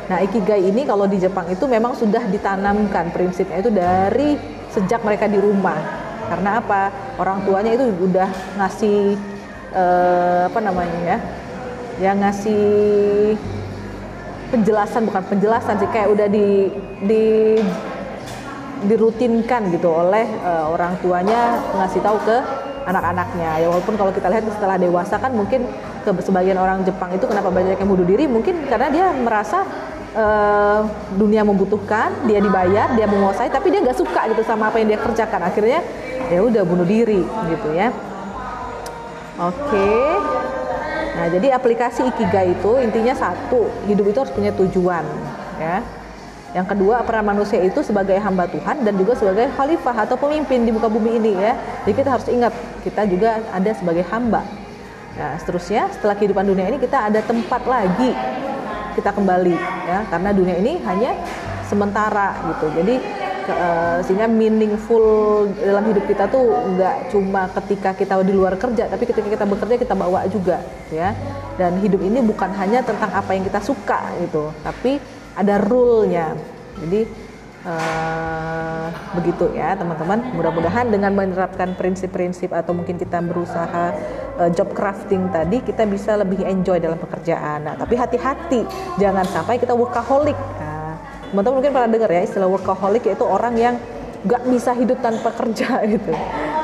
Nah 0.09 0.19
ikigai 0.19 0.59
ini 0.59 0.83
kalau 0.83 1.07
di 1.07 1.21
Jepang 1.21 1.47
itu 1.47 1.63
memang 1.69 1.95
sudah 1.95 2.27
ditanamkan 2.27 3.13
prinsipnya 3.13 3.57
itu 3.63 3.71
dari 3.71 4.35
sejak 4.73 5.05
mereka 5.05 5.29
di 5.29 5.39
rumah. 5.39 5.77
Karena 6.27 6.59
apa 6.59 6.89
orang 7.17 7.45
tuanya 7.45 7.71
itu 7.77 7.85
udah 8.09 8.29
ngasih 8.57 9.17
uh, 9.73 10.49
apa 10.49 10.59
namanya 10.59 10.99
ya 11.03 11.17
yang 12.01 12.17
ngasih 12.21 12.63
penjelasan 14.49 15.05
bukan 15.05 15.23
penjelasan 15.29 15.77
sih 15.81 15.89
kayak 15.89 16.09
udah 16.13 16.27
di 16.29 16.69
di 17.05 17.23
dirutinkan 18.83 19.71
gitu 19.71 19.89
oleh 19.89 20.27
uh, 20.43 20.73
orang 20.73 20.99
tuanya 20.99 21.57
ngasih 21.79 22.03
tahu 22.03 22.17
ke 22.27 22.37
anak-anaknya. 22.83 23.63
Ya 23.63 23.67
walaupun 23.71 23.95
kalau 23.95 24.11
kita 24.11 24.27
lihat 24.27 24.43
setelah 24.51 24.75
dewasa 24.75 25.15
kan 25.15 25.31
mungkin 25.31 25.65
ke 26.03 26.09
sebagian 26.19 26.59
orang 26.59 26.83
Jepang 26.83 27.15
itu 27.15 27.23
kenapa 27.23 27.47
banyak 27.47 27.79
yang 27.79 27.89
bunuh 27.89 28.03
diri? 28.03 28.27
Mungkin 28.27 28.67
karena 28.67 28.91
dia 28.91 29.05
merasa 29.15 29.63
uh, 30.13 30.83
dunia 31.15 31.47
membutuhkan 31.47 32.11
dia 32.27 32.43
dibayar 32.43 32.91
dia 32.91 33.07
menguasai 33.07 33.47
tapi 33.47 33.71
dia 33.71 33.79
nggak 33.79 33.97
suka 33.97 34.27
gitu 34.35 34.43
sama 34.43 34.67
apa 34.67 34.83
yang 34.83 34.91
dia 34.91 34.99
kerjakan. 34.99 35.41
Akhirnya 35.47 35.79
ya 36.31 36.39
udah 36.43 36.63
bunuh 36.63 36.87
diri 36.87 37.23
gitu 37.23 37.69
ya 37.75 37.89
oke 39.39 39.89
nah 41.13 41.27
jadi 41.29 41.55
aplikasi 41.55 42.09
ikigai 42.09 42.55
itu 42.55 42.71
intinya 42.79 43.13
satu 43.15 43.67
hidup 43.89 44.05
itu 44.11 44.17
harus 44.21 44.33
punya 44.33 44.51
tujuan 44.55 45.05
ya 45.59 45.83
yang 46.53 46.69
kedua, 46.69 47.01
peran 47.01 47.25
manusia 47.25 47.57
itu 47.65 47.81
sebagai 47.81 48.13
hamba 48.21 48.45
Tuhan 48.45 48.85
dan 48.85 48.93
juga 48.93 49.17
sebagai 49.17 49.49
khalifah 49.57 50.05
atau 50.05 50.13
pemimpin 50.13 50.61
di 50.61 50.69
muka 50.69 50.85
bumi 50.85 51.17
ini 51.17 51.33
ya. 51.33 51.57
Jadi 51.81 51.93
kita 51.97 52.09
harus 52.13 52.29
ingat 52.29 52.53
kita 52.85 53.09
juga 53.09 53.41
ada 53.49 53.73
sebagai 53.73 54.05
hamba. 54.13 54.45
Nah, 55.17 55.33
seterusnya 55.41 55.89
setelah 55.97 56.13
kehidupan 56.13 56.45
dunia 56.45 56.69
ini 56.69 56.77
kita 56.77 57.09
ada 57.09 57.25
tempat 57.25 57.65
lagi 57.65 58.13
kita 58.93 59.09
kembali 59.09 59.57
ya 59.89 60.05
karena 60.13 60.29
dunia 60.29 60.55
ini 60.61 60.77
hanya 60.85 61.17
sementara 61.65 62.37
gitu. 62.53 62.69
Jadi 62.69 63.01
uh, 63.49 63.97
sehingga 64.05 64.27
meaningful 64.29 65.47
dalam 65.59 65.83
hidup 65.89 66.05
kita 66.07 66.29
tuh 66.29 66.43
nggak 66.77 67.11
cuma 67.11 67.49
ketika 67.61 67.95
kita 67.97 68.13
di 68.23 68.33
luar 68.35 68.55
kerja 68.55 68.87
tapi 68.87 69.03
ketika 69.09 69.27
kita 69.27 69.45
bekerja 69.47 69.75
kita 69.79 69.95
bawa 69.97 70.25
juga 70.31 70.61
ya 70.93 71.15
dan 71.59 71.77
hidup 71.81 72.01
ini 72.01 72.21
bukan 72.21 72.49
hanya 72.57 72.81
tentang 72.81 73.11
apa 73.13 73.35
yang 73.35 73.43
kita 73.45 73.59
suka 73.59 73.99
gitu 74.23 74.49
tapi 74.63 75.01
ada 75.33 75.57
rule-nya. 75.61 76.37
Jadi 76.77 77.01
uh, 77.65 78.87
begitu 79.17 79.49
ya 79.53 79.73
teman-teman. 79.77 80.33
Mudah-mudahan 80.33 80.89
dengan 80.89 81.11
menerapkan 81.13 81.73
prinsip-prinsip 81.77 82.53
atau 82.53 82.73
mungkin 82.73 82.97
kita 82.97 83.21
berusaha 83.21 83.93
uh, 84.37 84.49
job 84.53 84.73
crafting 84.73 85.29
tadi 85.33 85.61
kita 85.65 85.85
bisa 85.89 86.17
lebih 86.17 86.45
enjoy 86.45 86.77
dalam 86.77 86.97
pekerjaan. 87.01 87.65
Nah, 87.65 87.75
tapi 87.77 87.97
hati-hati 87.97 88.65
jangan 89.01 89.25
sampai 89.25 89.57
kita 89.57 89.73
workaholic. 89.73 90.37
Teman-teman 91.33 91.55
mungkin 91.57 91.73
pernah 91.73 91.89
dengar 91.89 92.09
ya 92.13 92.21
istilah 92.29 92.45
workaholic 92.45 93.09
yaitu 93.09 93.25
orang 93.25 93.57
yang 93.57 93.75
nggak 94.21 94.53
bisa 94.53 94.69
hidup 94.77 95.01
tanpa 95.01 95.33
kerja 95.33 95.81
gitu. 95.97 96.13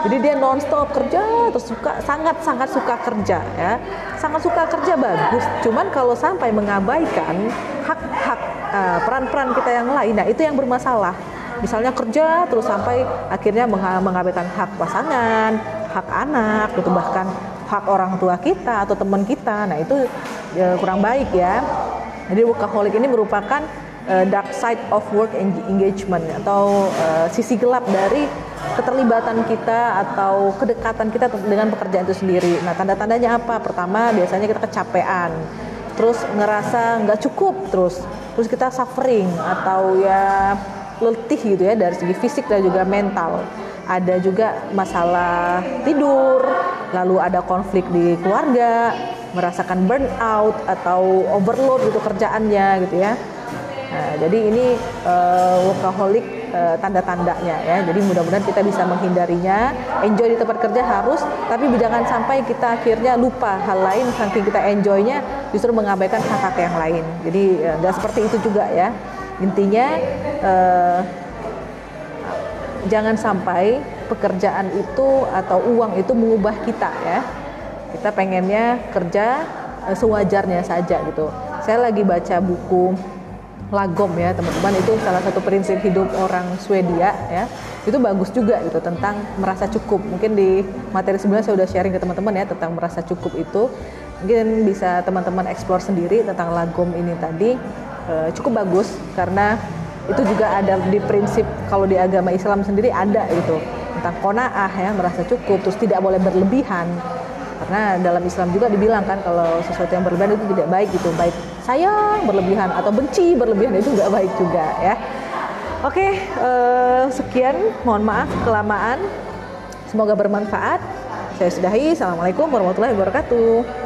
Jadi 0.05 0.15
dia 0.21 0.37
nonstop 0.37 0.93
kerja, 0.93 1.49
terus 1.49 1.65
suka 1.73 1.97
sangat 2.05 2.37
sangat 2.45 2.69
suka 2.69 2.95
kerja 3.01 3.41
ya, 3.57 3.81
sangat 4.21 4.45
suka 4.45 4.69
kerja 4.69 4.93
bagus. 4.93 5.41
Cuman 5.65 5.89
kalau 5.89 6.13
sampai 6.13 6.53
mengabaikan 6.53 7.49
hak-hak 7.81 8.39
uh, 8.69 8.99
peran-peran 9.09 9.57
kita 9.57 9.71
yang 9.73 9.89
lain, 9.89 10.13
nah 10.13 10.29
itu 10.29 10.45
yang 10.45 10.53
bermasalah. 10.53 11.17
Misalnya 11.65 11.89
kerja 11.89 12.45
terus 12.45 12.69
sampai 12.69 13.01
akhirnya 13.27 13.65
mengabaikan 13.99 14.45
hak 14.53 14.77
pasangan, 14.77 15.57
hak 15.91 16.07
anak, 16.07 16.77
itu 16.77 16.93
bahkan 16.93 17.25
hak 17.65 17.89
orang 17.89 18.21
tua 18.21 18.37
kita 18.37 18.85
atau 18.85 18.93
teman 18.93 19.25
kita. 19.25 19.65
Nah 19.65 19.81
itu 19.81 20.05
ya, 20.53 20.77
kurang 20.77 21.01
baik 21.01 21.33
ya. 21.33 21.59
Jadi 22.29 22.45
workaholic 22.45 22.93
ini 22.93 23.09
merupakan 23.09 23.65
uh, 24.09 24.25
dark 24.27 24.49
side 24.51 24.81
of 24.89 25.05
work 25.13 25.31
engagement 25.69 26.25
atau 26.41 26.89
uh, 26.89 27.29
sisi 27.29 27.55
gelap 27.55 27.85
dari 27.87 28.25
keterlibatan 28.75 29.47
kita 29.47 30.03
atau 30.03 30.51
kedekatan 30.57 31.07
kita 31.13 31.31
dengan 31.47 31.71
pekerjaan 31.71 32.03
itu 32.09 32.17
sendiri. 32.17 32.59
Nah, 32.65 32.75
tanda-tandanya 32.75 33.39
apa? 33.39 33.61
Pertama, 33.63 34.11
biasanya 34.11 34.51
kita 34.51 34.61
kecapean, 34.67 35.31
terus 35.95 36.19
ngerasa 36.35 37.05
nggak 37.07 37.19
cukup, 37.29 37.55
terus 37.71 38.03
terus 38.35 38.47
kita 38.51 38.67
suffering 38.73 39.29
atau 39.39 39.99
ya 39.99 40.55
letih 40.99 41.55
gitu 41.55 41.63
ya 41.63 41.79
dari 41.79 41.95
segi 41.95 42.15
fisik 42.17 42.45
dan 42.51 42.65
juga 42.65 42.83
mental. 42.83 43.47
Ada 43.89 44.21
juga 44.21 44.69
masalah 44.75 45.65
tidur, 45.81 46.45
lalu 46.93 47.17
ada 47.17 47.41
konflik 47.41 47.89
di 47.89 48.13
keluarga, 48.21 48.93
merasakan 49.33 49.89
burnout 49.89 50.57
atau 50.69 51.25
overload 51.33 51.89
gitu 51.89 51.97
kerjaannya 51.97 52.85
gitu 52.85 52.95
ya 53.01 53.17
Nah, 53.99 54.15
jadi 54.15 54.39
ini 54.47 54.79
uh, 55.03 55.59
workaholic 55.67 56.23
uh, 56.55 56.79
tanda-tandanya 56.79 57.55
ya. 57.67 57.83
Jadi 57.83 57.99
mudah-mudahan 57.99 58.47
kita 58.47 58.63
bisa 58.63 58.87
menghindarinya. 58.87 59.75
Enjoy 60.07 60.31
di 60.31 60.37
tempat 60.39 60.63
kerja 60.63 60.79
harus, 60.87 61.19
tapi 61.51 61.67
jangan 61.75 62.07
sampai 62.07 62.39
kita 62.47 62.79
akhirnya 62.79 63.19
lupa 63.19 63.59
hal 63.59 63.83
lain 63.83 64.07
saking 64.15 64.47
kita 64.47 64.71
enjoynya 64.71 65.19
justru 65.51 65.75
mengabaikan 65.75 66.23
hak-hak 66.23 66.55
yang 66.63 66.75
lain. 66.79 67.03
Jadi 67.27 67.43
eh, 67.59 67.75
nggak 67.83 67.91
uh, 67.91 67.97
seperti 67.99 68.19
itu 68.23 68.37
juga 68.39 68.71
ya. 68.71 68.95
Intinya 69.43 69.87
uh, 70.47 70.99
jangan 72.87 73.19
sampai 73.19 73.83
pekerjaan 74.07 74.71
itu 74.79 75.27
atau 75.27 75.59
uang 75.75 75.99
itu 75.99 76.15
mengubah 76.15 76.55
kita 76.63 76.87
ya. 77.03 77.19
Kita 77.99 78.15
pengennya 78.15 78.79
kerja 78.95 79.43
sewajarnya 79.91 80.63
saja 80.63 81.03
gitu. 81.03 81.27
Saya 81.67 81.91
lagi 81.91 82.07
baca 82.07 82.39
buku 82.39 83.18
lagom 83.69 84.11
ya 84.17 84.33
teman-teman. 84.33 84.73
Itu 84.81 84.97
salah 85.01 85.21
satu 85.21 85.39
prinsip 85.41 85.81
hidup 85.81 86.09
orang 86.17 86.57
Swedia 86.61 87.13
ya. 87.29 87.45
Itu 87.85 87.97
bagus 88.01 88.29
juga 88.33 88.61
gitu 88.65 88.81
tentang 88.81 89.17
merasa 89.37 89.69
cukup. 89.69 90.01
Mungkin 90.01 90.35
di 90.35 90.65
materi 90.93 91.17
sebelumnya 91.21 91.45
saya 91.45 91.55
sudah 91.57 91.69
sharing 91.69 91.93
ke 91.93 92.01
teman-teman 92.01 92.33
ya 92.35 92.45
tentang 92.49 92.73
merasa 92.73 92.99
cukup 93.05 93.33
itu. 93.37 93.69
Mungkin 94.19 94.67
bisa 94.67 94.99
teman-teman 95.07 95.47
eksplor 95.47 95.79
sendiri 95.79 96.25
tentang 96.27 96.51
lagom 96.51 96.91
ini 96.91 97.15
tadi. 97.17 97.55
E, 98.09 98.13
cukup 98.35 98.65
bagus 98.65 98.91
karena 99.15 99.55
itu 100.09 100.21
juga 100.25 100.59
ada 100.59 100.81
di 100.89 100.99
prinsip 101.05 101.45
kalau 101.69 101.85
di 101.85 101.95
agama 101.95 102.33
Islam 102.33 102.65
sendiri 102.65 102.89
ada 102.91 103.29
gitu. 103.31 103.61
Tentang 103.99 104.15
konaah 104.19 104.71
ya 104.75 104.91
merasa 104.91 105.23
cukup 105.23 105.63
terus 105.63 105.77
tidak 105.79 106.03
boleh 106.03 106.19
berlebihan 106.19 106.89
karena 107.59 107.99
dalam 107.99 108.23
Islam 108.23 108.47
juga 108.55 108.71
dibilang 108.71 109.03
kan 109.03 109.19
kalau 109.21 109.59
sesuatu 109.67 109.91
yang 109.91 110.03
berlebihan 110.07 110.39
itu 110.39 110.45
tidak 110.55 110.67
baik 110.71 110.89
gitu 110.95 111.09
baik 111.19 111.35
sayang 111.67 112.23
berlebihan 112.23 112.69
atau 112.71 112.91
benci 112.91 113.35
berlebihan 113.35 113.75
itu 113.75 113.89
nggak 113.93 114.09
baik 114.09 114.31
juga 114.39 114.65
ya. 114.79 114.95
Oke 115.79 116.19
uh, 116.39 117.07
sekian 117.07 117.55
mohon 117.87 118.03
maaf 118.03 118.27
kelamaan. 118.43 118.99
Semoga 119.87 120.11
bermanfaat. 120.13 120.83
Saya 121.39 121.49
sudahi. 121.55 121.95
Assalamualaikum 121.95 122.51
warahmatullahi 122.51 122.93
wabarakatuh 122.99 123.78